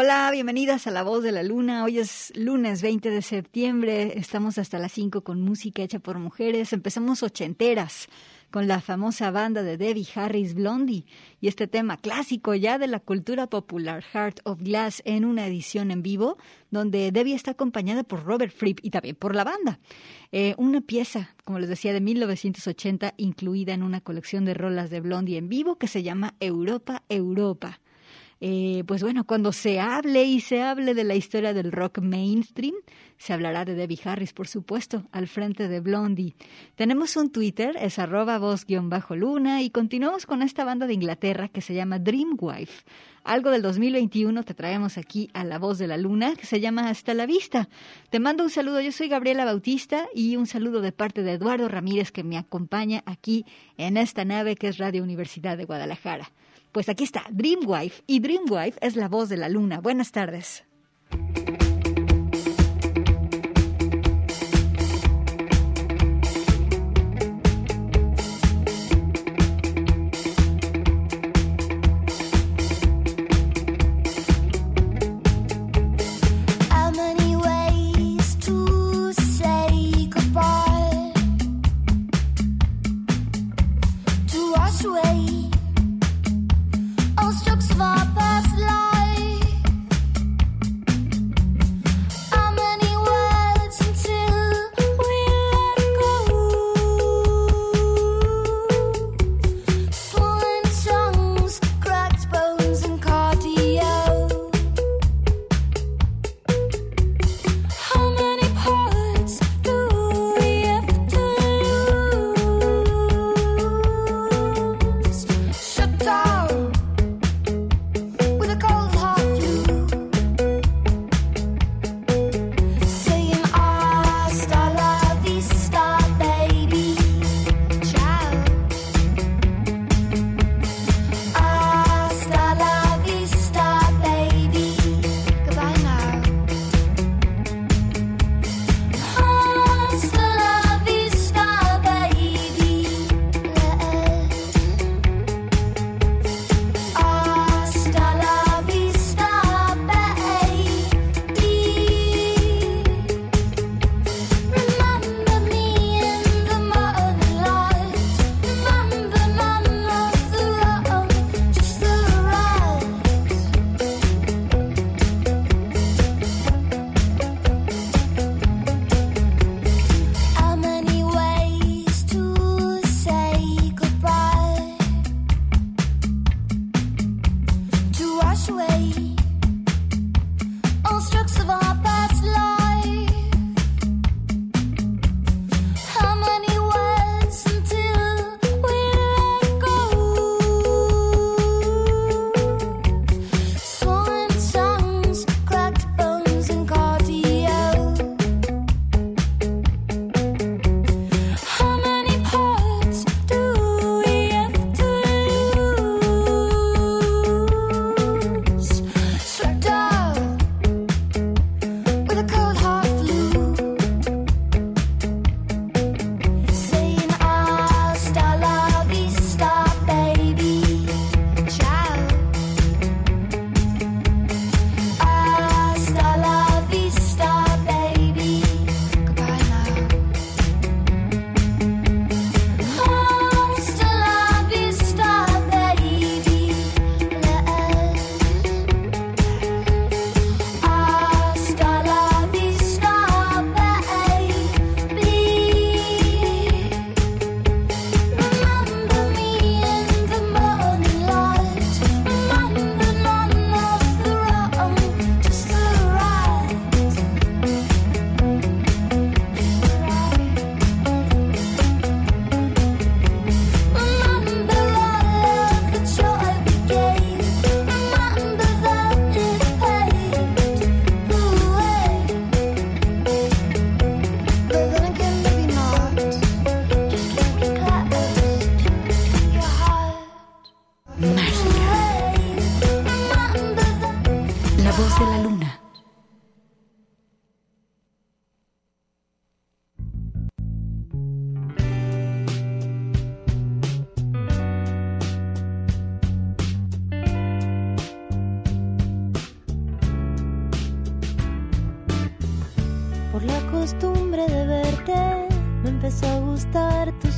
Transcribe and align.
Hola, 0.00 0.30
bienvenidas 0.30 0.86
a 0.86 0.92
La 0.92 1.02
Voz 1.02 1.24
de 1.24 1.32
la 1.32 1.42
Luna. 1.42 1.82
Hoy 1.82 1.98
es 1.98 2.32
lunes 2.36 2.82
20 2.82 3.10
de 3.10 3.20
septiembre. 3.20 4.12
Estamos 4.16 4.56
hasta 4.56 4.78
las 4.78 4.92
5 4.92 5.24
con 5.24 5.40
música 5.40 5.82
hecha 5.82 5.98
por 5.98 6.20
mujeres. 6.20 6.72
Empezamos 6.72 7.24
ochenteras 7.24 8.06
con 8.52 8.68
la 8.68 8.80
famosa 8.80 9.32
banda 9.32 9.64
de 9.64 9.76
Debbie 9.76 10.06
Harris 10.14 10.54
Blondie 10.54 11.04
y 11.40 11.48
este 11.48 11.66
tema 11.66 11.96
clásico 11.96 12.54
ya 12.54 12.78
de 12.78 12.86
la 12.86 13.00
cultura 13.00 13.48
popular 13.48 14.04
Heart 14.04 14.38
of 14.44 14.60
Glass 14.62 15.02
en 15.04 15.24
una 15.24 15.48
edición 15.48 15.90
en 15.90 16.04
vivo 16.04 16.38
donde 16.70 17.10
Debbie 17.10 17.34
está 17.34 17.50
acompañada 17.50 18.04
por 18.04 18.22
Robert 18.22 18.54
Fripp 18.54 18.78
y 18.84 18.90
también 18.90 19.16
por 19.16 19.34
la 19.34 19.42
banda. 19.42 19.80
Eh, 20.30 20.54
una 20.58 20.80
pieza, 20.80 21.34
como 21.44 21.58
les 21.58 21.68
decía, 21.68 21.92
de 21.92 22.00
1980 22.00 23.14
incluida 23.16 23.74
en 23.74 23.82
una 23.82 24.00
colección 24.00 24.44
de 24.44 24.54
rolas 24.54 24.90
de 24.90 25.00
Blondie 25.00 25.38
en 25.38 25.48
vivo 25.48 25.74
que 25.76 25.88
se 25.88 26.04
llama 26.04 26.36
Europa, 26.38 27.02
Europa. 27.08 27.80
Eh, 28.40 28.84
pues 28.86 29.02
bueno, 29.02 29.24
cuando 29.24 29.52
se 29.52 29.80
hable 29.80 30.24
y 30.24 30.40
se 30.40 30.62
hable 30.62 30.94
de 30.94 31.02
la 31.04 31.16
historia 31.16 31.52
del 31.52 31.72
rock 31.72 31.98
mainstream, 31.98 32.74
se 33.16 33.32
hablará 33.32 33.64
de 33.64 33.74
Debbie 33.74 33.98
Harris, 34.04 34.32
por 34.32 34.46
supuesto, 34.46 35.04
al 35.10 35.26
frente 35.26 35.66
de 35.66 35.80
Blondie. 35.80 36.36
Tenemos 36.76 37.16
un 37.16 37.30
Twitter, 37.30 37.76
es 37.80 37.98
arroba 37.98 38.38
voz-luna, 38.38 39.62
y 39.62 39.70
continuamos 39.70 40.24
con 40.24 40.42
esta 40.42 40.64
banda 40.64 40.86
de 40.86 40.94
Inglaterra 40.94 41.48
que 41.48 41.60
se 41.60 41.74
llama 41.74 41.98
Dreamwife. 41.98 42.84
Algo 43.24 43.50
del 43.50 43.60
2021 43.60 44.44
te 44.44 44.54
traemos 44.54 44.96
aquí 44.98 45.28
a 45.34 45.44
la 45.44 45.58
voz 45.58 45.78
de 45.78 45.88
la 45.88 45.96
luna, 45.96 46.36
que 46.36 46.46
se 46.46 46.60
llama 46.60 46.88
Hasta 46.88 47.14
la 47.14 47.26
Vista. 47.26 47.68
Te 48.08 48.20
mando 48.20 48.44
un 48.44 48.50
saludo, 48.50 48.80
yo 48.80 48.92
soy 48.92 49.08
Gabriela 49.08 49.44
Bautista, 49.44 50.06
y 50.14 50.36
un 50.36 50.46
saludo 50.46 50.80
de 50.80 50.92
parte 50.92 51.24
de 51.24 51.32
Eduardo 51.32 51.68
Ramírez, 51.68 52.12
que 52.12 52.22
me 52.22 52.38
acompaña 52.38 53.02
aquí 53.04 53.44
en 53.76 53.96
esta 53.96 54.24
nave 54.24 54.54
que 54.54 54.68
es 54.68 54.78
Radio 54.78 55.02
Universidad 55.02 55.58
de 55.58 55.64
Guadalajara. 55.64 56.30
Pues 56.72 56.88
aquí 56.88 57.04
está, 57.04 57.24
Dreamwife, 57.30 58.02
y 58.06 58.20
Dreamwife 58.20 58.78
es 58.80 58.96
la 58.96 59.08
voz 59.08 59.28
de 59.28 59.36
la 59.36 59.48
luna. 59.48 59.80
Buenas 59.80 60.12
tardes. 60.12 60.64
sway. 178.38 179.17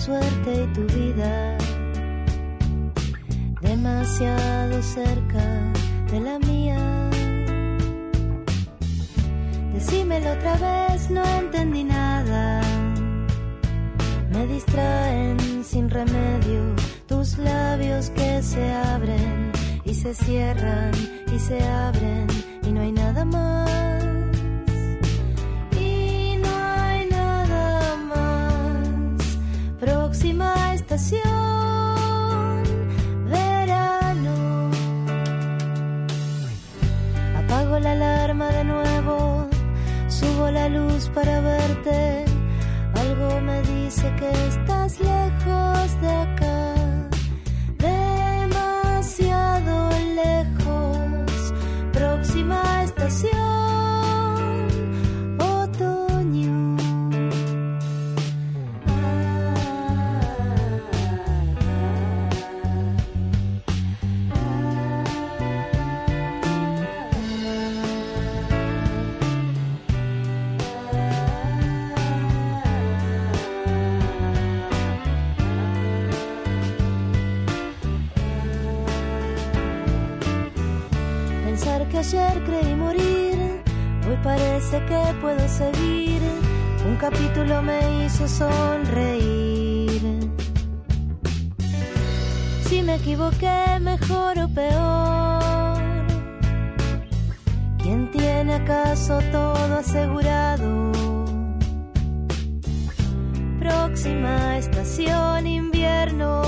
Suerte 0.00 0.64
y 0.64 0.66
tu 0.72 0.82
vida. 0.94 1.58
Demasiado 3.60 4.82
cerca 4.82 5.46
de 6.10 6.20
la 6.20 6.38
mía. 6.38 7.10
Decímelo 9.74 10.32
otra 10.32 10.56
vez, 10.56 11.10
no 11.10 11.22
entendí 11.38 11.84
nada. 11.84 12.62
Me 14.32 14.46
distraen 14.46 15.64
sin 15.64 15.90
remedio 15.90 16.62
tus 17.06 17.36
labios 17.38 18.10
que 18.10 18.42
se 18.42 18.72
abren 18.72 19.52
y 19.84 19.94
se 19.94 20.14
cierran 20.14 20.92
y 21.34 21.38
se 21.38 21.62
abren 21.62 22.26
y 22.62 22.72
no 22.72 22.80
hay 22.80 22.92
nada 22.92 23.24
más. 23.24 23.89
Estación, 30.90 32.62
verano. 33.30 34.70
Apago 37.38 37.78
la 37.78 37.92
alarma 37.92 38.48
de 38.48 38.64
nuevo, 38.64 39.48
subo 40.08 40.50
la 40.50 40.68
luz 40.68 41.08
para 41.14 41.40
verte. 41.40 42.24
Algo 42.94 43.40
me 43.40 43.62
dice 43.62 44.12
que 44.18 44.30
estás 44.48 44.79
capítulo 87.10 87.62
me 87.62 88.04
hizo 88.04 88.28
sonreír. 88.28 90.02
Si 92.68 92.82
me 92.82 92.96
equivoqué, 92.96 93.78
mejor 93.80 94.38
o 94.38 94.48
peor. 94.48 95.82
¿Quién 97.78 98.10
tiene 98.10 98.54
acaso 98.54 99.18
todo 99.32 99.78
asegurado? 99.78 100.92
Próxima 103.58 104.58
estación 104.58 105.46
invierno. 105.46 106.42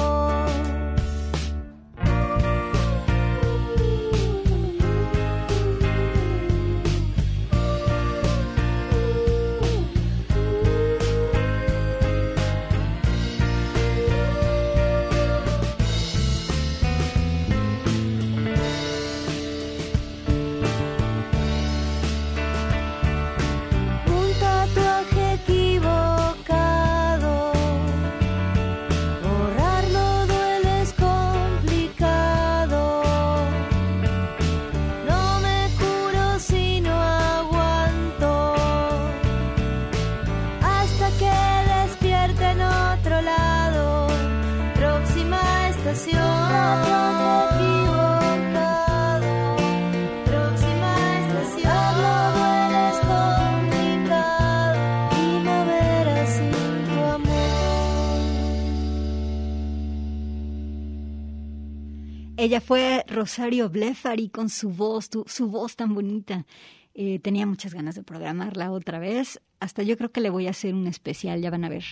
Ella 62.42 62.60
fue 62.60 63.04
Rosario 63.06 63.70
Blefari 63.70 64.28
con 64.28 64.48
su 64.48 64.70
voz, 64.70 65.08
su 65.26 65.46
voz 65.46 65.76
tan 65.76 65.94
bonita. 65.94 66.44
Eh, 66.92 67.20
tenía 67.20 67.46
muchas 67.46 67.72
ganas 67.72 67.94
de 67.94 68.02
programarla 68.02 68.72
otra 68.72 68.98
vez. 68.98 69.40
Hasta 69.60 69.84
yo 69.84 69.96
creo 69.96 70.10
que 70.10 70.20
le 70.20 70.28
voy 70.28 70.48
a 70.48 70.50
hacer 70.50 70.74
un 70.74 70.88
especial, 70.88 71.40
ya 71.40 71.50
van 71.50 71.64
a 71.64 71.68
ver. 71.68 71.84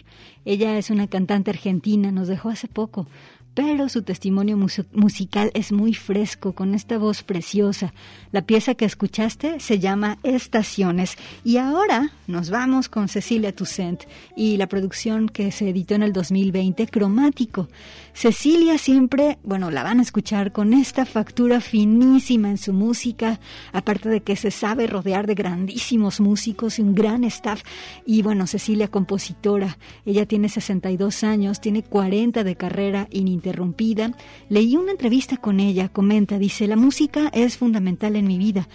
Ella 0.44 0.76
es 0.76 0.90
una 0.90 1.06
cantante 1.06 1.52
argentina, 1.52 2.10
nos 2.10 2.26
dejó 2.26 2.48
hace 2.48 2.66
poco 2.66 3.06
pero 3.54 3.88
su 3.88 4.02
testimonio 4.02 4.56
musical 4.56 5.50
es 5.54 5.72
muy 5.72 5.94
fresco, 5.94 6.54
con 6.54 6.74
esta 6.74 6.98
voz 6.98 7.22
preciosa. 7.22 7.92
La 8.32 8.42
pieza 8.42 8.74
que 8.74 8.84
escuchaste 8.84 9.60
se 9.60 9.78
llama 9.78 10.18
Estaciones. 10.22 11.16
Y 11.44 11.56
ahora 11.56 12.12
nos 12.26 12.50
vamos 12.50 12.88
con 12.88 13.08
Cecilia 13.08 13.54
Toussaint 13.54 14.04
y 14.36 14.56
la 14.56 14.68
producción 14.68 15.28
que 15.28 15.50
se 15.50 15.68
editó 15.68 15.94
en 15.94 16.02
el 16.02 16.12
2020, 16.12 16.86
Cromático. 16.86 17.68
Cecilia 18.12 18.78
siempre, 18.78 19.38
bueno, 19.42 19.70
la 19.70 19.82
van 19.82 19.98
a 19.98 20.02
escuchar 20.02 20.52
con 20.52 20.72
esta 20.72 21.04
factura 21.04 21.60
finísima 21.60 22.50
en 22.50 22.58
su 22.58 22.72
música, 22.72 23.40
aparte 23.72 24.08
de 24.08 24.20
que 24.20 24.36
se 24.36 24.50
sabe 24.50 24.86
rodear 24.86 25.26
de 25.26 25.34
grandísimos 25.34 26.20
músicos 26.20 26.78
y 26.78 26.82
un 26.82 26.94
gran 26.94 27.24
staff. 27.24 27.62
Y 28.06 28.22
bueno, 28.22 28.46
Cecilia, 28.46 28.88
compositora, 28.88 29.78
ella 30.04 30.26
tiene 30.26 30.48
62 30.48 31.24
años, 31.24 31.60
tiene 31.60 31.82
40 31.82 32.44
de 32.44 32.56
carrera 32.56 33.08
ininterrumpida. 33.40 34.12
Leí 34.48 34.76
una 34.76 34.92
entrevista 34.92 35.36
con 35.36 35.60
ella, 35.60 35.88
comenta, 35.88 36.38
dice, 36.38 36.66
la 36.66 36.76
música 36.76 37.30
es 37.32 37.56
fundamental 37.56 38.16
en 38.16 38.26
mi 38.26 38.38
vida. 38.38 38.68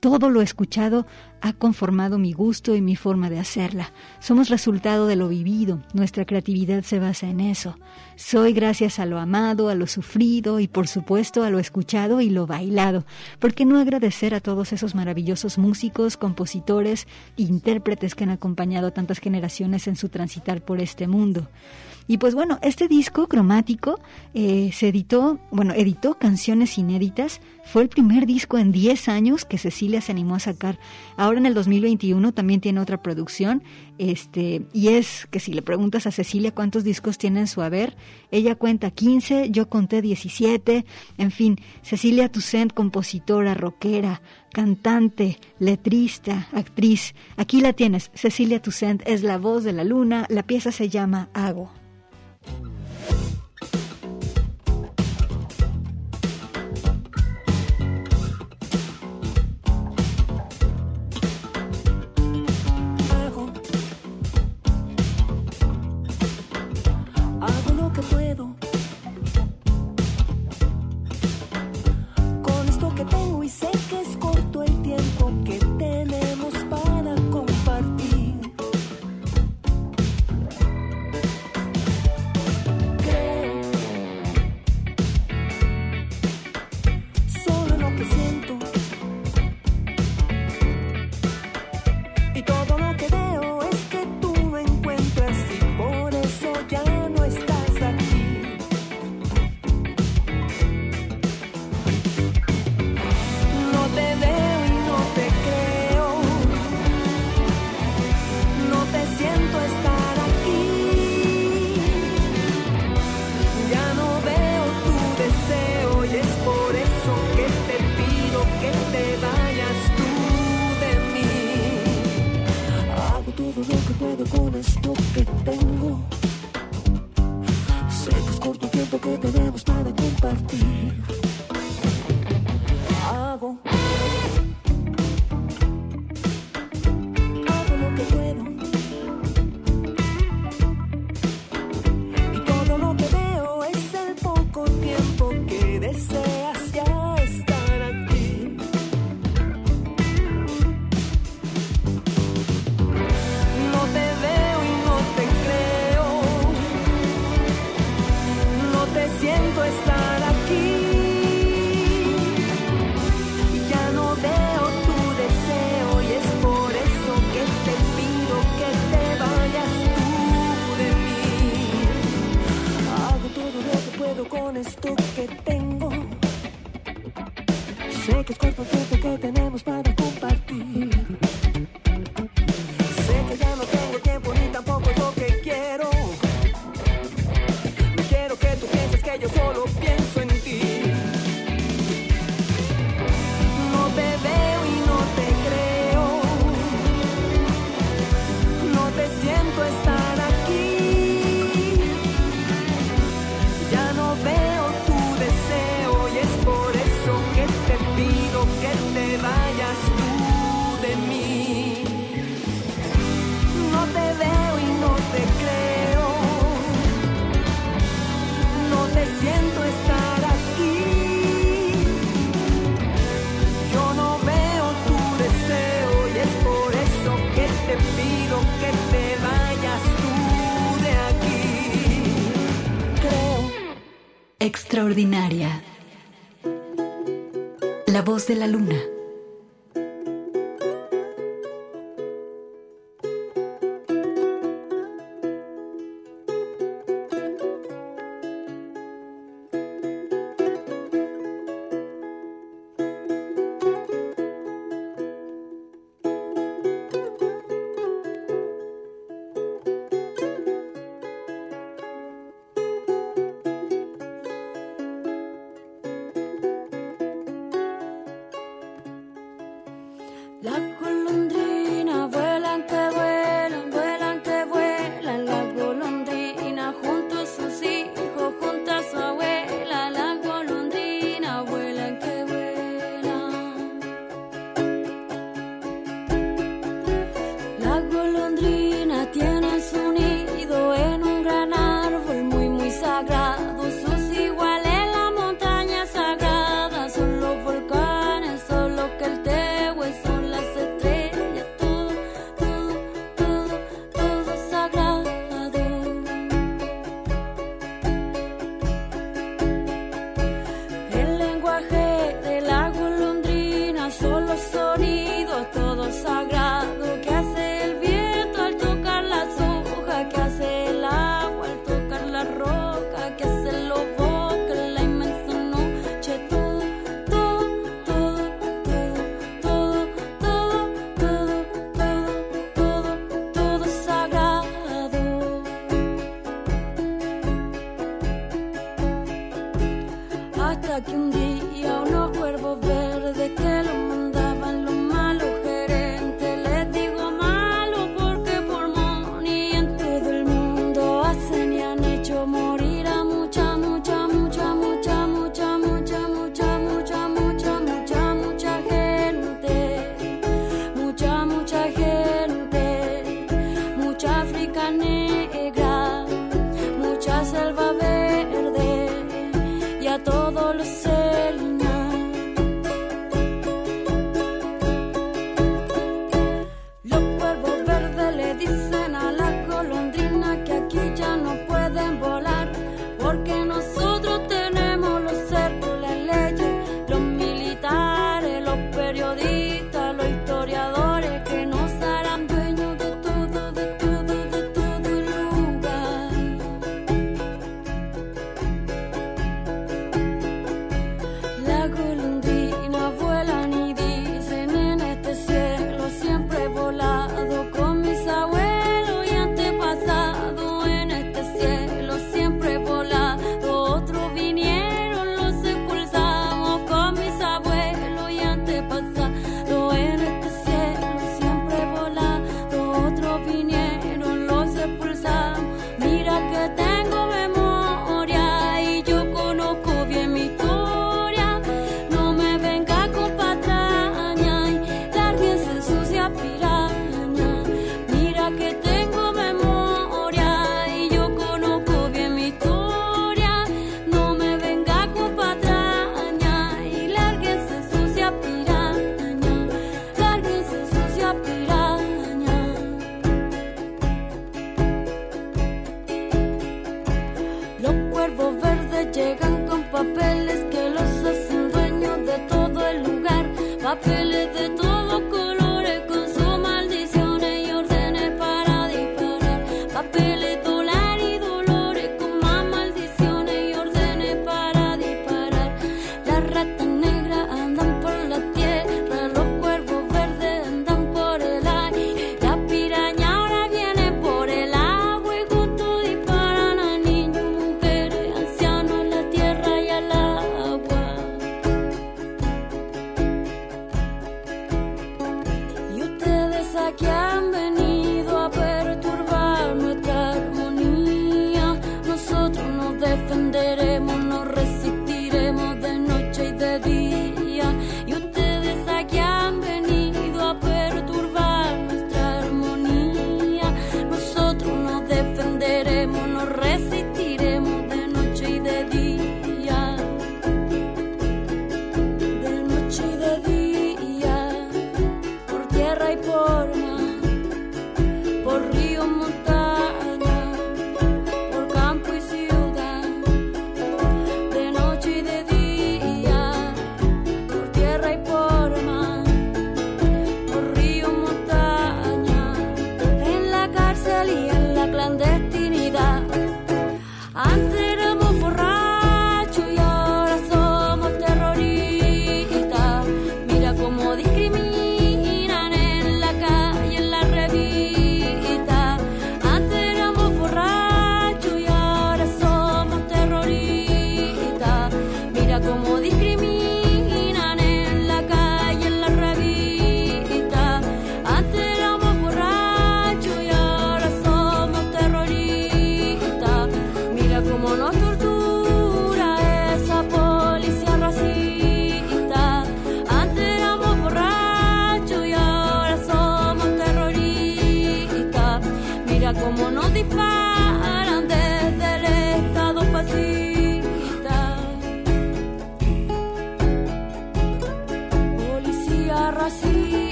Todo 0.00 0.30
lo 0.30 0.40
escuchado 0.40 1.06
ha 1.42 1.52
conformado 1.52 2.16
mi 2.16 2.32
gusto 2.32 2.74
y 2.74 2.80
mi 2.80 2.96
forma 2.96 3.28
de 3.28 3.38
hacerla. 3.38 3.92
Somos 4.18 4.48
resultado 4.48 5.06
de 5.06 5.14
lo 5.14 5.28
vivido, 5.28 5.82
nuestra 5.92 6.24
creatividad 6.24 6.84
se 6.84 6.98
basa 6.98 7.28
en 7.28 7.40
eso. 7.40 7.76
Soy 8.16 8.54
gracias 8.54 8.98
a 8.98 9.04
lo 9.04 9.18
amado, 9.18 9.68
a 9.68 9.74
lo 9.74 9.86
sufrido 9.86 10.58
y 10.58 10.68
por 10.68 10.88
supuesto 10.88 11.42
a 11.42 11.50
lo 11.50 11.58
escuchado 11.58 12.22
y 12.22 12.30
lo 12.30 12.46
bailado. 12.46 13.04
¿Por 13.38 13.52
qué 13.52 13.66
no 13.66 13.78
agradecer 13.78 14.34
a 14.34 14.40
todos 14.40 14.72
esos 14.72 14.94
maravillosos 14.94 15.58
músicos, 15.58 16.16
compositores, 16.16 17.06
intérpretes 17.36 18.14
que 18.14 18.24
han 18.24 18.30
acompañado 18.30 18.88
a 18.88 18.94
tantas 18.94 19.18
generaciones 19.18 19.86
en 19.86 19.96
su 19.96 20.08
transitar 20.08 20.62
por 20.62 20.80
este 20.80 21.08
mundo? 21.08 21.48
Y 22.10 22.18
pues 22.18 22.34
bueno, 22.34 22.58
este 22.60 22.88
disco 22.88 23.28
cromático 23.28 24.00
eh, 24.34 24.72
se 24.74 24.88
editó, 24.88 25.38
bueno, 25.52 25.74
editó 25.74 26.14
canciones 26.14 26.76
inéditas. 26.76 27.40
Fue 27.64 27.82
el 27.82 27.88
primer 27.88 28.26
disco 28.26 28.58
en 28.58 28.72
10 28.72 29.08
años 29.08 29.44
que 29.44 29.58
Cecilia 29.58 30.00
se 30.00 30.10
animó 30.10 30.34
a 30.34 30.40
sacar. 30.40 30.80
Ahora 31.16 31.38
en 31.38 31.46
el 31.46 31.54
2021 31.54 32.32
también 32.32 32.60
tiene 32.60 32.80
otra 32.80 33.00
producción. 33.00 33.62
Este, 33.98 34.62
y 34.72 34.88
es 34.88 35.28
que 35.30 35.38
si 35.38 35.52
le 35.52 35.62
preguntas 35.62 36.08
a 36.08 36.10
Cecilia 36.10 36.52
cuántos 36.52 36.82
discos 36.82 37.16
tiene 37.16 37.38
en 37.38 37.46
su 37.46 37.62
haber, 37.62 37.96
ella 38.32 38.56
cuenta 38.56 38.90
15, 38.90 39.52
yo 39.52 39.68
conté 39.68 40.02
17. 40.02 40.84
En 41.16 41.30
fin, 41.30 41.60
Cecilia 41.82 42.28
Toussaint, 42.28 42.72
compositora, 42.72 43.54
rockera, 43.54 44.20
cantante, 44.52 45.38
letrista, 45.60 46.48
actriz. 46.50 47.14
Aquí 47.36 47.60
la 47.60 47.72
tienes. 47.72 48.10
Cecilia 48.14 48.60
Toussaint 48.60 49.00
es 49.06 49.22
la 49.22 49.38
voz 49.38 49.62
de 49.62 49.74
la 49.74 49.84
luna. 49.84 50.26
La 50.28 50.42
pieza 50.42 50.72
se 50.72 50.88
llama 50.88 51.28
Hago. 51.34 51.70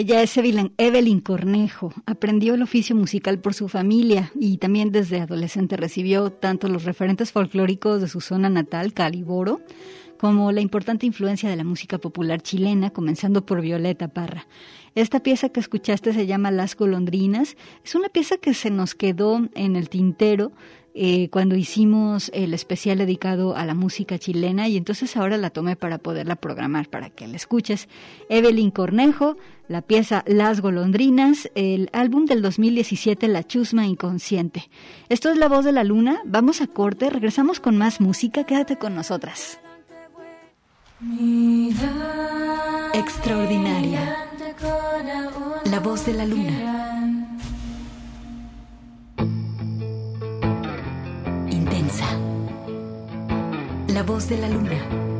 Ella 0.00 0.22
es 0.22 0.34
Evelyn 0.38 1.20
Cornejo. 1.20 1.92
Aprendió 2.06 2.54
el 2.54 2.62
oficio 2.62 2.96
musical 2.96 3.38
por 3.38 3.52
su 3.52 3.68
familia 3.68 4.32
y 4.34 4.56
también 4.56 4.92
desde 4.92 5.20
adolescente 5.20 5.76
recibió 5.76 6.30
tanto 6.30 6.68
los 6.68 6.84
referentes 6.84 7.32
folclóricos 7.32 8.00
de 8.00 8.08
su 8.08 8.22
zona 8.22 8.48
natal, 8.48 8.94
Caliboro, 8.94 9.60
como 10.18 10.52
la 10.52 10.62
importante 10.62 11.04
influencia 11.04 11.50
de 11.50 11.56
la 11.56 11.64
música 11.64 11.98
popular 11.98 12.40
chilena, 12.40 12.88
comenzando 12.88 13.44
por 13.44 13.60
Violeta 13.60 14.08
Parra. 14.08 14.46
Esta 14.94 15.22
pieza 15.22 15.50
que 15.50 15.60
escuchaste 15.60 16.14
se 16.14 16.24
llama 16.26 16.50
Las 16.50 16.76
Golondrinas. 16.76 17.58
Es 17.84 17.94
una 17.94 18.08
pieza 18.08 18.38
que 18.38 18.54
se 18.54 18.70
nos 18.70 18.94
quedó 18.94 19.50
en 19.54 19.76
el 19.76 19.90
tintero 19.90 20.50
eh, 20.94 21.28
cuando 21.30 21.54
hicimos 21.54 22.30
el 22.34 22.52
especial 22.52 22.98
dedicado 22.98 23.56
a 23.56 23.64
la 23.64 23.74
música 23.74 24.18
chilena 24.18 24.68
y 24.68 24.76
entonces 24.76 25.16
ahora 25.16 25.36
la 25.36 25.50
tomé 25.50 25.76
para 25.76 25.98
poderla 25.98 26.36
programar, 26.36 26.88
para 26.88 27.10
que 27.10 27.28
la 27.28 27.36
escuches. 27.36 27.88
Evelyn 28.28 28.70
Cornejo, 28.70 29.36
la 29.68 29.82
pieza 29.82 30.24
Las 30.26 30.60
Golondrinas, 30.60 31.50
el 31.54 31.90
álbum 31.92 32.26
del 32.26 32.42
2017 32.42 33.28
La 33.28 33.46
Chusma 33.46 33.86
Inconsciente. 33.86 34.68
Esto 35.08 35.30
es 35.30 35.38
La 35.38 35.48
Voz 35.48 35.64
de 35.64 35.72
la 35.72 35.84
Luna, 35.84 36.20
vamos 36.24 36.60
a 36.60 36.66
corte, 36.66 37.08
regresamos 37.08 37.60
con 37.60 37.76
más 37.76 38.00
música, 38.00 38.44
quédate 38.44 38.76
con 38.76 38.94
nosotras. 38.94 39.60
Extraordinaria. 42.92 44.16
La 45.70 45.80
Voz 45.80 46.04
de 46.04 46.12
la 46.14 46.26
Luna. 46.26 47.19
La 53.88 54.02
voz 54.02 54.28
de 54.28 54.36
la 54.38 54.48
luna. 54.48 55.10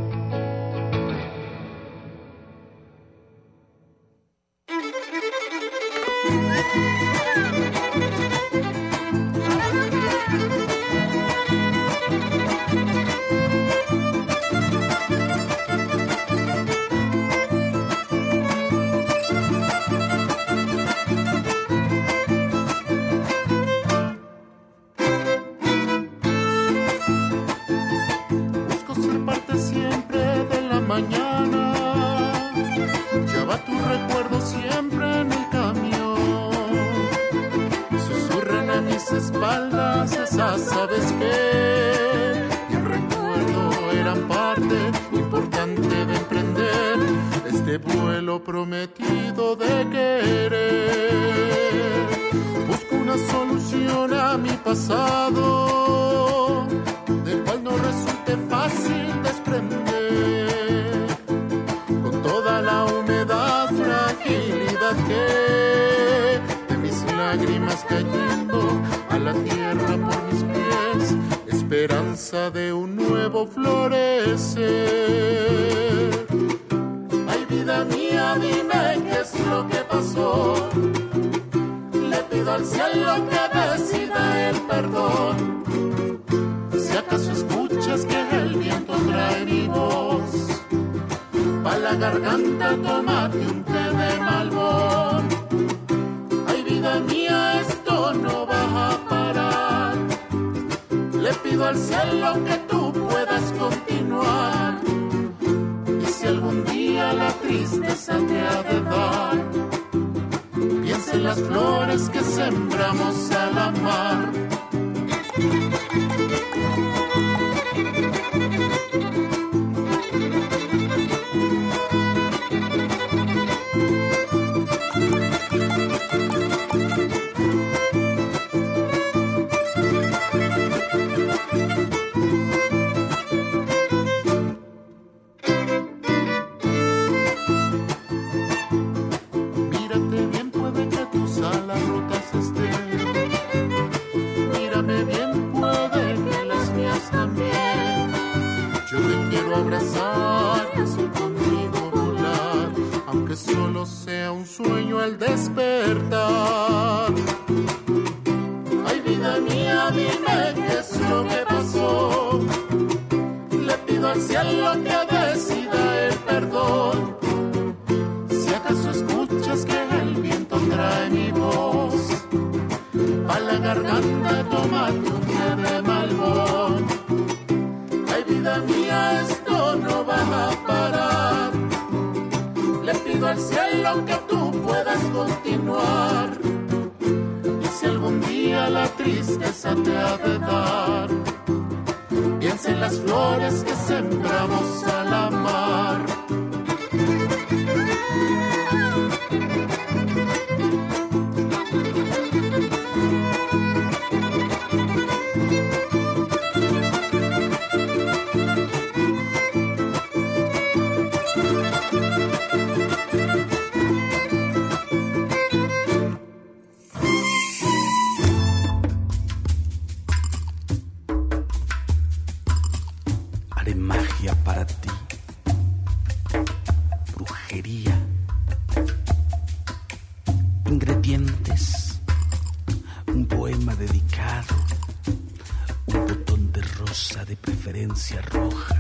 roja. 237.73 238.75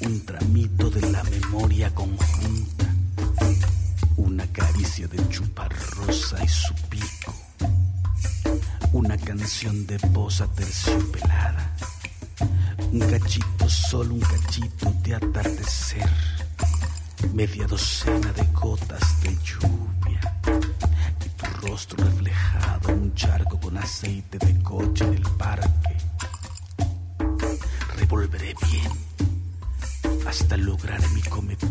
Un 0.00 0.24
tramito 0.24 0.90
de 0.90 1.00
la 1.10 1.22
memoria 1.24 1.92
conjunta. 1.92 2.86
Una 4.16 4.46
caricia 4.46 5.08
de 5.08 5.28
chuparrosa 5.28 6.42
y 6.44 6.48
su 6.48 6.74
pico. 6.88 7.34
Una 8.92 9.16
canción 9.16 9.86
de 9.86 9.98
posa 9.98 10.46
terciopelada. 10.54 11.74
Un 12.92 13.00
cachito, 13.00 13.68
solo 13.68 14.14
un 14.14 14.20
cachito 14.20 14.92
de 15.02 15.14
atardecer. 15.16 16.10
Media 17.34 17.66
docena 17.66 18.32
de 18.32 18.44
gotas 18.52 19.20
de 19.22 19.36
lluvia. 19.42 20.20
Y 21.24 21.28
tu 21.28 21.66
rostro 21.66 22.04
refleja 22.04 22.51
Bien, 31.42 31.61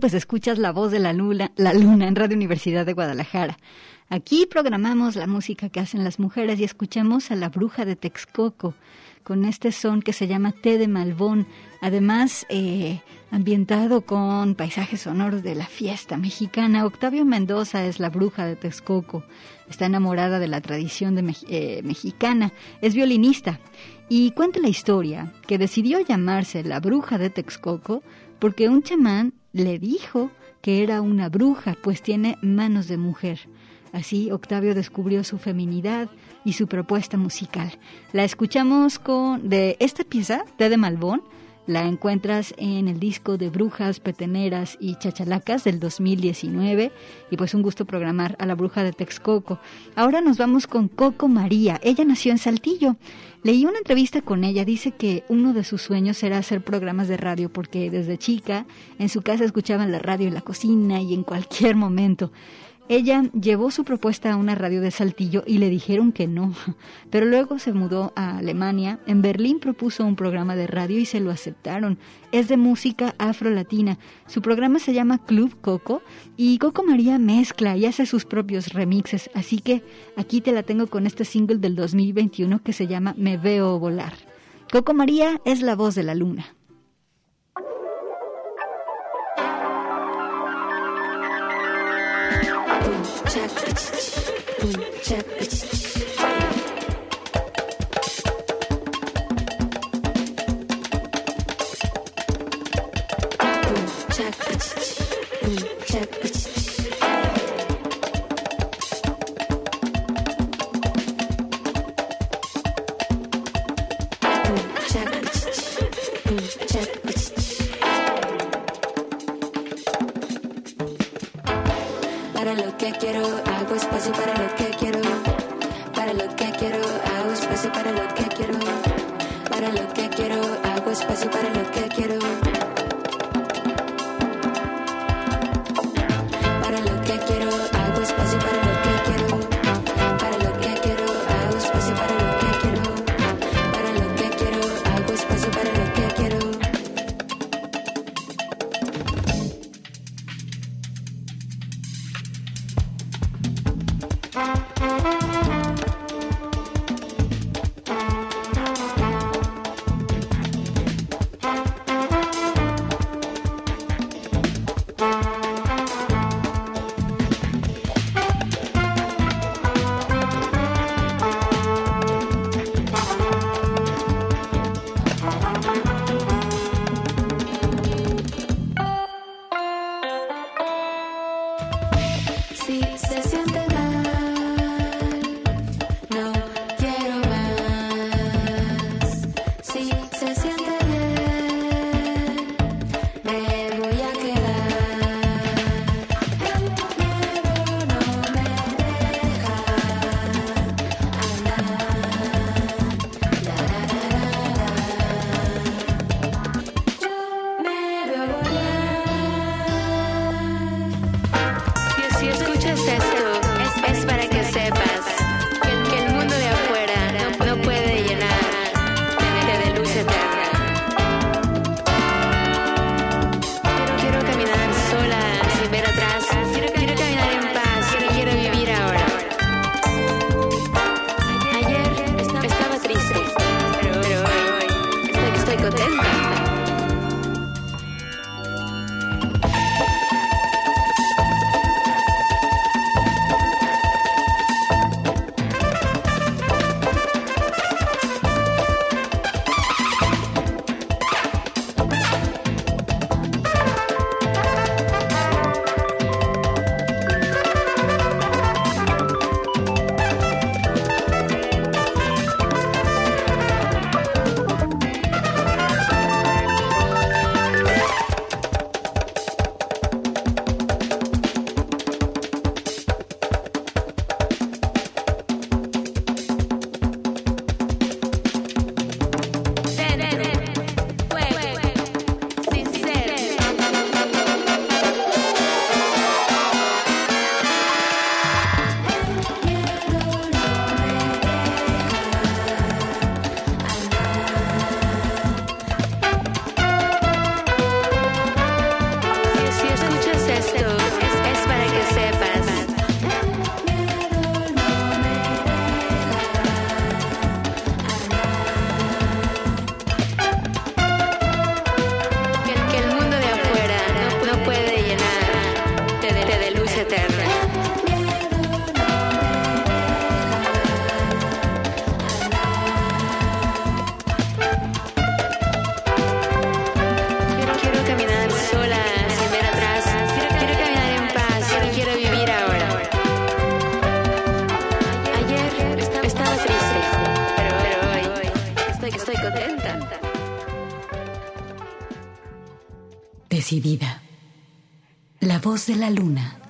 pues 0.00 0.14
escuchas 0.14 0.58
la 0.58 0.72
voz 0.72 0.90
de 0.90 0.98
la 0.98 1.12
luna, 1.12 1.52
la 1.56 1.72
luna 1.74 2.06
en 2.06 2.16
Radio 2.16 2.36
Universidad 2.36 2.86
de 2.86 2.92
Guadalajara. 2.92 3.58
Aquí 4.08 4.46
programamos 4.46 5.16
la 5.16 5.26
música 5.26 5.70
que 5.70 5.80
hacen 5.80 6.04
las 6.04 6.18
mujeres 6.18 6.60
y 6.60 6.64
escuchamos 6.64 7.30
a 7.30 7.36
la 7.36 7.48
bruja 7.48 7.84
de 7.84 7.96
Texcoco 7.96 8.74
con 9.22 9.44
este 9.44 9.72
son 9.72 10.02
que 10.02 10.12
se 10.12 10.26
llama 10.26 10.52
Té 10.52 10.78
de 10.78 10.88
Malbón, 10.88 11.46
además 11.80 12.44
eh, 12.48 13.00
ambientado 13.30 14.02
con 14.02 14.54
paisajes 14.54 15.02
sonoros 15.02 15.42
de 15.42 15.54
la 15.54 15.66
fiesta 15.66 16.16
mexicana. 16.16 16.84
Octavio 16.84 17.24
Mendoza 17.24 17.84
es 17.84 18.00
la 18.00 18.10
bruja 18.10 18.44
de 18.46 18.56
Texcoco, 18.56 19.24
está 19.68 19.86
enamorada 19.86 20.38
de 20.38 20.48
la 20.48 20.60
tradición 20.60 21.14
de 21.14 21.34
eh, 21.48 21.82
mexicana, 21.84 22.52
es 22.80 22.94
violinista 22.94 23.60
y 24.08 24.32
cuenta 24.32 24.60
la 24.60 24.68
historia 24.68 25.32
que 25.46 25.58
decidió 25.58 26.00
llamarse 26.00 26.64
la 26.64 26.80
bruja 26.80 27.16
de 27.16 27.30
Texcoco 27.30 28.02
porque 28.38 28.68
un 28.68 28.82
chamán 28.82 29.34
le 29.52 29.78
dijo 29.78 30.30
que 30.60 30.82
era 30.82 31.00
una 31.00 31.28
bruja, 31.28 31.76
pues 31.82 32.02
tiene 32.02 32.38
manos 32.42 32.88
de 32.88 32.96
mujer. 32.96 33.40
Así 33.92 34.30
Octavio 34.30 34.74
descubrió 34.74 35.22
su 35.22 35.38
feminidad 35.38 36.08
y 36.44 36.54
su 36.54 36.66
propuesta 36.66 37.18
musical. 37.18 37.78
La 38.12 38.24
escuchamos 38.24 38.98
con 38.98 39.48
de 39.48 39.76
esta 39.80 40.02
pieza, 40.04 40.44
Té 40.56 40.70
de 40.70 40.78
Malbón, 40.78 41.22
la 41.66 41.86
encuentras 41.86 42.54
en 42.56 42.88
el 42.88 42.98
disco 42.98 43.36
de 43.36 43.48
Brujas, 43.48 44.00
Peteneras 44.00 44.76
y 44.80 44.96
Chachalacas 44.96 45.62
del 45.62 45.78
2019 45.78 46.90
y 47.30 47.36
pues 47.36 47.54
un 47.54 47.62
gusto 47.62 47.84
programar 47.84 48.34
a 48.40 48.46
la 48.46 48.56
bruja 48.56 48.82
de 48.82 48.92
Texcoco. 48.92 49.60
Ahora 49.94 50.20
nos 50.20 50.38
vamos 50.38 50.66
con 50.66 50.88
Coco 50.88 51.28
María. 51.28 51.78
Ella 51.84 52.04
nació 52.04 52.32
en 52.32 52.38
Saltillo. 52.38 52.96
Leí 53.44 53.64
una 53.64 53.78
entrevista 53.78 54.22
con 54.22 54.44
ella, 54.44 54.64
dice 54.64 54.92
que 54.92 55.24
uno 55.28 55.52
de 55.52 55.64
sus 55.64 55.82
sueños 55.82 56.22
era 56.22 56.38
hacer 56.38 56.62
programas 56.62 57.08
de 57.08 57.16
radio 57.16 57.52
porque 57.52 57.90
desde 57.90 58.16
chica 58.16 58.66
en 59.00 59.08
su 59.08 59.22
casa 59.22 59.44
escuchaban 59.44 59.90
la 59.90 59.98
radio 59.98 60.28
en 60.28 60.34
la 60.34 60.42
cocina 60.42 61.00
y 61.00 61.12
en 61.12 61.24
cualquier 61.24 61.74
momento. 61.74 62.30
Ella 62.88 63.22
llevó 63.32 63.70
su 63.70 63.84
propuesta 63.84 64.32
a 64.32 64.36
una 64.36 64.54
radio 64.54 64.80
de 64.80 64.90
Saltillo 64.90 65.44
y 65.46 65.58
le 65.58 65.70
dijeron 65.70 66.12
que 66.12 66.26
no, 66.26 66.54
pero 67.10 67.26
luego 67.26 67.58
se 67.58 67.72
mudó 67.72 68.12
a 68.16 68.38
Alemania. 68.38 68.98
En 69.06 69.22
Berlín 69.22 69.60
propuso 69.60 70.04
un 70.04 70.16
programa 70.16 70.56
de 70.56 70.66
radio 70.66 70.98
y 70.98 71.06
se 71.06 71.20
lo 71.20 71.30
aceptaron. 71.30 71.98
Es 72.32 72.48
de 72.48 72.56
música 72.56 73.14
afro-latina. 73.18 73.98
Su 74.26 74.42
programa 74.42 74.78
se 74.78 74.92
llama 74.92 75.24
Club 75.24 75.60
Coco 75.60 76.02
y 76.36 76.58
Coco 76.58 76.82
María 76.82 77.18
mezcla 77.18 77.76
y 77.76 77.86
hace 77.86 78.04
sus 78.04 78.24
propios 78.24 78.72
remixes. 78.72 79.30
Así 79.32 79.60
que 79.60 79.82
aquí 80.16 80.40
te 80.40 80.52
la 80.52 80.62
tengo 80.62 80.88
con 80.88 81.06
este 81.06 81.24
single 81.24 81.58
del 81.58 81.76
2021 81.76 82.62
que 82.62 82.72
se 82.72 82.88
llama 82.88 83.14
Me 83.16 83.36
Veo 83.36 83.78
Volar. 83.78 84.14
Coco 84.72 84.92
María 84.92 85.40
es 85.44 85.62
la 85.62 85.76
voz 85.76 85.94
de 85.94 86.02
la 86.02 86.14
luna. 86.14 86.46
Para 93.32 93.46
lo 106.22 106.41
La 345.82 345.90
luna. 345.90 346.41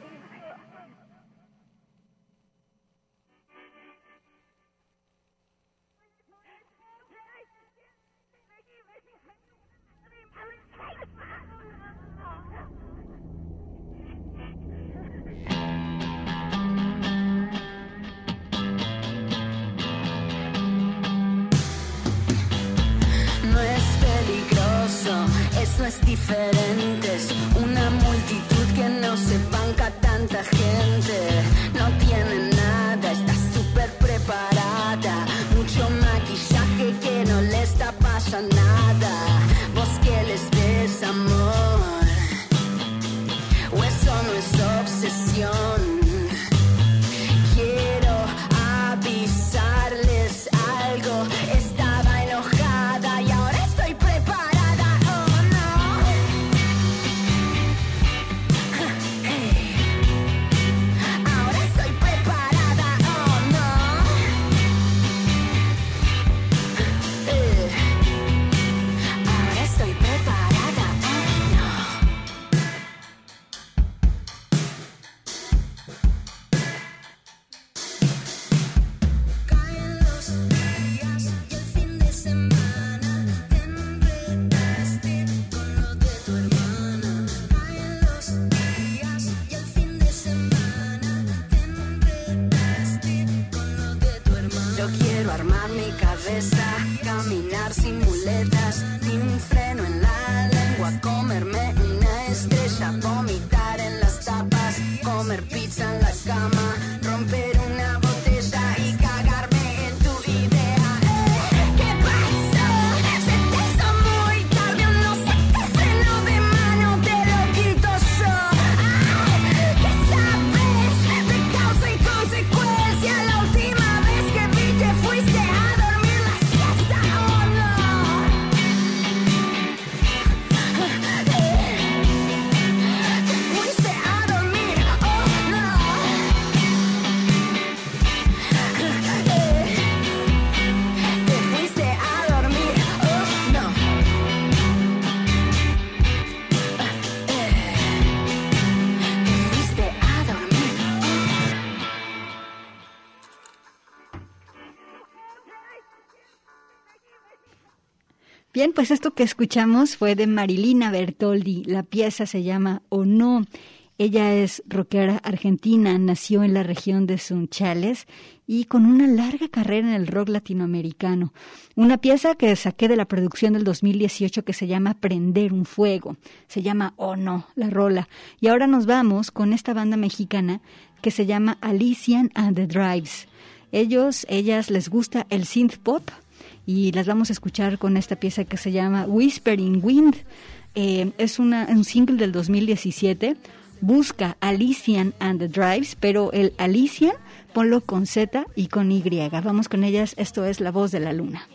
Pues 158.83 158.91
esto 158.91 159.15
que 159.15 159.23
escuchamos 159.23 159.97
fue 159.97 160.17
de 160.17 160.27
Marilina 160.27 160.91
Bertoldi. 160.91 161.63
La 161.67 161.85
pieza 161.85 162.27
se 162.27 162.43
llama 162.43 162.83
O 162.89 163.05
No. 163.05 163.47
Ella 163.97 164.35
es 164.35 164.61
rockera 164.67 165.19
argentina, 165.19 165.97
nació 165.99 166.43
en 166.43 166.53
la 166.53 166.65
región 166.65 167.07
de 167.07 167.19
Sunchales 167.19 168.09
y 168.45 168.65
con 168.65 168.85
una 168.85 169.07
larga 169.07 169.47
carrera 169.47 169.87
en 169.87 169.95
el 169.95 170.09
rock 170.09 170.31
latinoamericano. 170.31 171.33
Una 171.77 171.99
pieza 171.99 172.35
que 172.35 172.57
saqué 172.57 172.89
de 172.89 172.97
la 172.97 173.05
producción 173.05 173.53
del 173.53 173.63
2018 173.63 174.45
que 174.45 174.53
se 174.53 174.67
llama 174.67 174.95
Prender 174.95 175.53
un 175.53 175.65
Fuego. 175.65 176.17
Se 176.49 176.61
llama 176.61 176.95
Oh 176.97 177.15
No, 177.15 177.47
la 177.55 177.71
rola. 177.71 178.09
Y 178.41 178.49
ahora 178.49 178.67
nos 178.67 178.87
vamos 178.87 179.31
con 179.31 179.53
esta 179.53 179.75
banda 179.75 179.97
mexicana 179.97 180.61
que 181.03 181.13
se 181.13 181.25
llama 181.25 181.57
Alician 181.61 182.33
and 182.35 182.57
the 182.57 182.67
Drives. 182.67 183.29
Ellos, 183.71 184.27
ellas 184.29 184.71
les 184.71 184.89
gusta 184.89 185.27
el 185.31 185.47
synth 185.47 185.77
pop, 185.77 186.11
y 186.67 186.93
las 186.93 187.07
vamos 187.07 187.31
a 187.31 187.33
escuchar 187.33 187.79
con 187.79 187.97
esta 187.97 188.17
pieza 188.17 188.45
que 188.45 188.57
se 188.57 188.73
llama 188.73 189.05
Whispering 189.07 189.81
Wind. 189.83 190.17
Eh, 190.75 191.13
es 191.19 191.39
una, 191.39 191.67
un 191.69 191.85
single 191.85 192.17
del 192.17 192.33
2017. 192.33 193.37
Busca 193.81 194.37
Alician 194.41 195.13
and 195.19 195.41
the 195.41 195.49
Drives, 195.49 195.97
pero 195.99 196.31
el 196.33 196.53
Alician 196.57 197.15
ponlo 197.53 197.81
con 197.81 198.07
Z 198.07 198.47
y 198.55 198.69
con 198.69 198.93
Y. 198.93 199.03
Vamos 199.31 199.69
con 199.69 199.83
ellas. 199.83 200.15
Esto 200.17 200.45
es 200.45 200.61
La 200.61 200.71
Voz 200.71 200.93
de 200.93 201.01
la 201.01 201.13
Luna. 201.13 201.49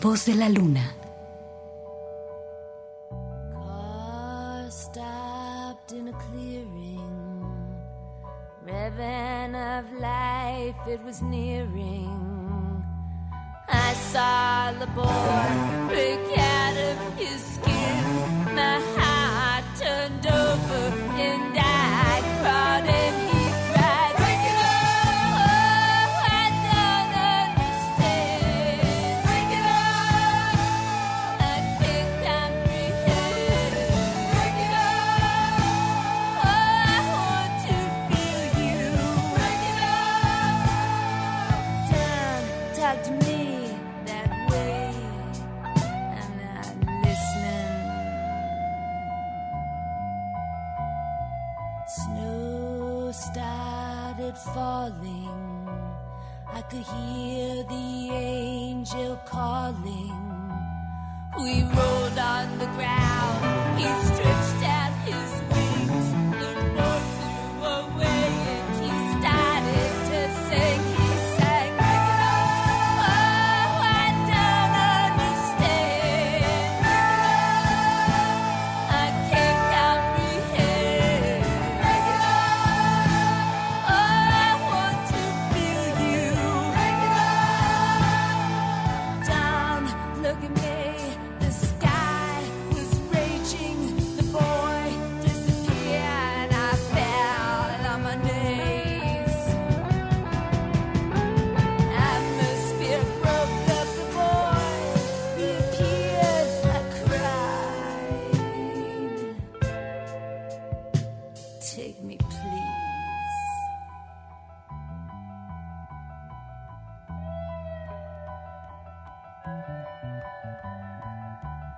Voz 0.00 0.24
de 0.24 0.34
la 0.34 0.48
luna. 0.48 0.94
Ribbon 8.64 9.54
of 9.54 9.84
life, 10.00 10.76
it 10.86 11.00
was 11.04 11.20
nearing. 11.22 12.84
I 13.68 13.92
saw 14.12 14.72
the 14.78 14.86
boy 14.88 15.88
break 15.88 16.38
out 16.38 16.76
of 16.76 16.96
his 17.18 17.40
skin. 17.54 18.04
My 18.54 18.80
heart 18.96 19.64
turned 19.78 20.26
over 20.26 21.09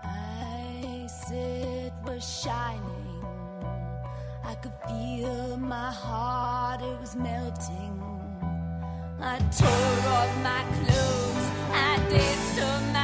Ice 0.05 1.33
was 2.05 2.23
shining. 2.43 3.25
I 4.45 4.55
could 4.57 4.77
feel 4.87 5.57
my 5.59 5.91
heart, 5.91 6.83
it 6.83 7.01
was 7.01 7.15
melting. 7.17 8.03
I 9.21 9.39
tore 9.59 10.13
off 10.19 10.33
my 10.43 10.63
clothes, 10.77 11.47
I 11.73 11.97
danced 12.11 12.61
on 12.61 12.93
my 12.93 13.02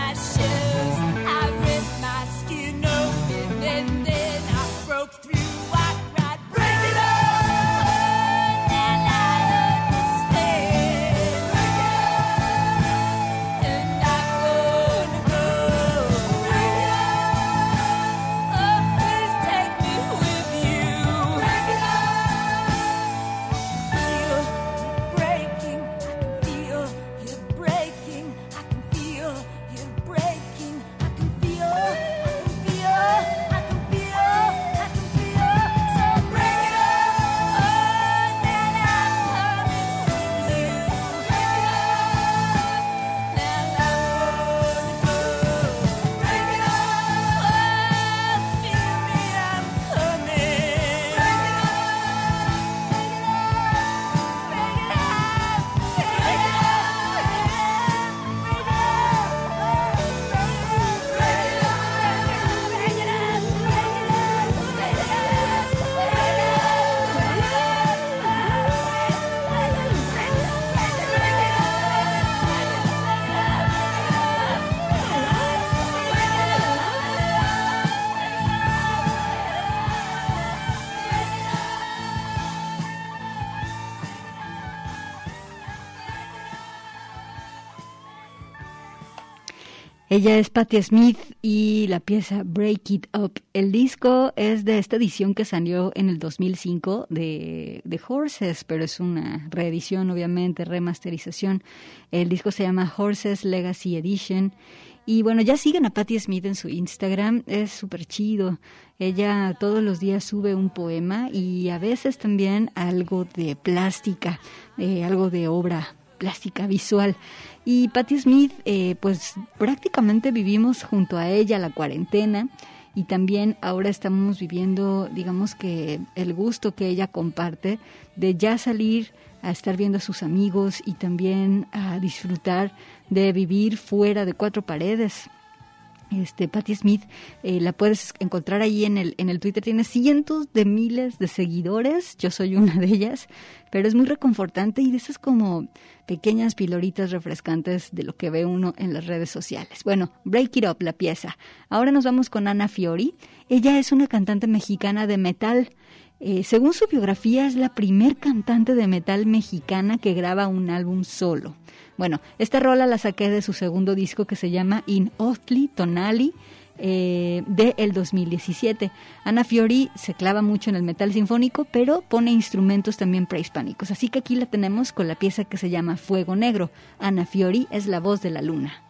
Ella 90.11 90.39
es 90.39 90.49
Patti 90.49 90.83
Smith 90.83 91.19
y 91.43 91.87
la 91.89 92.01
pieza 92.01 92.43
Break 92.43 92.91
It 92.91 93.07
Up. 93.15 93.43
El 93.53 93.73
disco 93.73 94.33
es 94.37 94.65
de 94.65 94.79
esta 94.79 94.97
edición 94.97 95.35
que 95.35 95.45
salió 95.45 95.93
en 95.95 96.09
el 96.09 96.19
2005 96.19 97.09
de, 97.11 97.83
de 97.85 98.01
Horses, 98.09 98.65
pero 98.65 98.85
es 98.85 99.01
una 99.01 99.47
reedición, 99.51 100.11
obviamente, 100.11 100.65
remasterización. 100.65 101.63
El 102.11 102.31
disco 102.31 102.51
se 102.53 102.63
llama 102.63 102.91
Horses 102.97 103.45
Legacy 103.45 103.97
Edition. 103.97 104.55
Y 105.05 105.23
bueno, 105.23 105.43
ya 105.43 105.59
siguen 105.59 105.85
a 105.85 105.91
Patti 105.91 106.19
Smith 106.19 106.47
en 106.47 106.55
su 106.55 106.71
Instagram, 106.71 107.43
es 107.47 107.71
súper 107.71 108.07
chido. 108.07 108.59
Ella 108.99 109.59
todos 109.61 109.83
los 109.83 110.01
días 110.01 110.25
sube 110.25 110.55
un 110.55 110.71
poema 110.71 111.29
y 111.31 111.69
a 111.69 111.79
veces 111.79 112.17
también 112.17 112.71
algo 112.75 113.27
de 113.27 113.57
plástica, 113.57 114.41
eh, 114.79 115.05
algo 115.05 115.29
de 115.29 115.49
obra 115.49 115.98
plástica 116.19 116.67
visual. 116.67 117.17
Y 117.65 117.89
Patti 117.89 118.19
Smith, 118.19 118.53
eh, 118.65 118.97
pues 119.01 119.35
prácticamente 119.57 120.33
vivimos 120.33 120.83
junto 120.83 121.17
a 121.17 121.29
ella 121.29 121.59
la 121.59 121.71
cuarentena 121.71 122.49
y 122.95 123.05
también 123.05 123.57
ahora 123.61 123.91
estamos 123.91 124.41
viviendo, 124.41 125.09
digamos 125.09 125.55
que 125.55 126.01
el 126.17 126.35
gusto 126.35 126.75
que 126.75 126.89
ella 126.89 127.07
comparte 127.07 127.79
de 128.17 128.35
ya 128.35 128.59
salir 128.59 129.13
a 129.43 129.51
estar 129.51 129.77
viendo 129.77 129.99
a 129.99 130.01
sus 130.01 130.23
amigos 130.23 130.83
y 130.85 130.95
también 130.95 131.67
a 131.71 131.99
disfrutar 132.01 132.73
de 133.09 133.33
vivir 133.33 133.77
fuera 133.77 134.25
de 134.25 134.33
cuatro 134.33 134.63
paredes. 134.63 135.31
Este, 136.11 136.49
Patti 136.49 136.75
Smith, 136.75 137.03
eh, 137.43 137.61
la 137.61 137.73
puedes 137.73 138.15
encontrar 138.19 138.63
ahí 138.63 138.87
en 138.87 138.97
el, 138.97 139.15
en 139.19 139.29
el 139.29 139.41
Twitter, 139.41 139.63
tiene 139.63 139.85
cientos 139.85 140.51
de 140.55 140.65
miles 140.65 141.19
de 141.19 141.29
seguidores, 141.29 142.17
yo 142.17 142.31
soy 142.31 142.57
una 142.57 142.75
de 142.77 142.87
ellas, 142.87 143.29
pero 143.71 143.87
es 143.87 143.95
muy 143.95 144.07
reconfortante 144.07 144.81
y 144.81 144.91
de 144.91 144.97
esas 144.97 145.19
como 145.19 145.69
pequeñas 146.07 146.55
piloritas 146.55 147.11
refrescantes 147.11 147.91
de 147.93 148.05
lo 148.05 148.17
que 148.17 148.31
ve 148.31 148.47
uno 148.47 148.73
en 148.79 148.95
las 148.95 149.07
redes 149.07 149.29
sociales. 149.31 149.85
Bueno, 149.85 150.11
Break 150.25 150.57
It 150.57 150.67
Up, 150.67 150.77
la 150.81 150.95
pieza. 150.95 151.37
Ahora 151.69 151.93
nos 151.93 152.05
vamos 152.05 152.31
con 152.31 152.49
Ana 152.49 152.69
Fiori, 152.69 153.15
ella 153.51 153.79
es 153.79 153.93
una 153.93 154.07
cantante 154.07 154.47
mexicana 154.47 155.07
de 155.07 155.19
metal, 155.19 155.71
Eh, 156.21 156.43
según 156.43 156.73
su 156.73 156.87
biografía, 156.87 157.47
es 157.47 157.55
la 157.55 157.75
primer 157.75 158.17
cantante 158.17 158.75
de 158.75 158.89
metal 158.89 159.27
mexicana 159.27 159.99
que 159.99 160.15
graba 160.15 160.49
un 160.49 160.71
álbum 160.71 161.05
solo. 161.05 161.55
Bueno, 161.97 162.21
esta 162.39 162.61
rola 162.61 162.87
la 162.87 162.99
saqué 162.99 163.29
de 163.29 163.43
su 163.43 163.53
segundo 163.53 163.95
disco 163.95 164.25
que 164.25 164.37
se 164.37 164.51
llama 164.51 164.83
In 164.87 165.11
Othly 165.17 165.69
Tonali 165.69 166.33
eh, 166.79 167.43
de 167.47 167.75
el 167.77 167.93
2017. 167.93 168.91
Ana 169.25 169.45
Fiori 169.45 169.91
se 169.97 170.15
clava 170.15 170.43
mucho 170.43 170.71
en 170.71 170.77
el 170.77 170.85
metal 170.85 171.13
sinfónico, 171.13 171.65
pero 171.65 172.03
pone 172.03 172.31
instrumentos 172.31 172.97
también 172.97 173.27
prehispánicos. 173.27 173.91
Así 173.91 174.09
que 174.09 174.21
aquí 174.21 174.37
la 174.37 174.47
tenemos 174.47 174.93
con 174.93 175.09
la 175.09 175.17
pieza 175.17 175.45
que 175.45 175.57
se 175.57 175.71
llama 175.71 175.97
Fuego 175.97 176.37
Negro. 176.37 176.71
Ana 177.01 177.27
Fiori 177.27 177.67
es 177.71 177.87
la 177.87 177.99
voz 177.99 178.23
de 178.23 178.31
la 178.31 178.43
luna. 178.43 178.83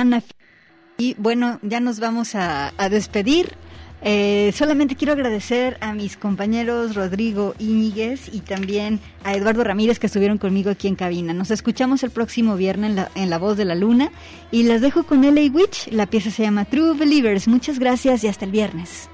Ana. 0.00 0.22
Y 0.98 1.14
bueno, 1.18 1.58
ya 1.62 1.80
nos 1.80 2.00
vamos 2.00 2.34
a, 2.34 2.72
despedir. 2.90 3.52
Eh, 4.02 4.52
solamente 4.54 4.94
quiero 4.94 5.14
agradecer 5.14 5.78
a 5.80 5.92
mis 5.94 6.16
compañeros 6.16 6.94
Rodrigo 6.94 7.54
Íñiguez 7.58 8.28
y 8.32 8.40
también 8.40 9.00
a 9.24 9.34
Eduardo 9.34 9.64
Ramírez 9.64 9.98
que 9.98 10.06
estuvieron 10.06 10.38
conmigo 10.38 10.70
aquí 10.70 10.86
en 10.86 10.94
cabina. 10.94 11.32
Nos 11.32 11.50
escuchamos 11.50 12.02
el 12.02 12.10
próximo 12.10 12.56
viernes 12.56 12.90
en 12.90 12.96
la, 12.96 13.10
en 13.14 13.30
la 13.30 13.38
Voz 13.38 13.56
de 13.56 13.64
la 13.64 13.74
Luna 13.74 14.12
y 14.50 14.64
las 14.64 14.80
dejo 14.80 15.04
con 15.04 15.22
LA 15.22 15.50
Witch. 15.52 15.88
La 15.90 16.06
pieza 16.06 16.30
se 16.30 16.42
llama 16.42 16.66
True 16.66 16.94
Believers. 16.96 17.48
Muchas 17.48 17.78
gracias 17.78 18.22
y 18.22 18.28
hasta 18.28 18.44
el 18.44 18.52
viernes. 18.52 19.08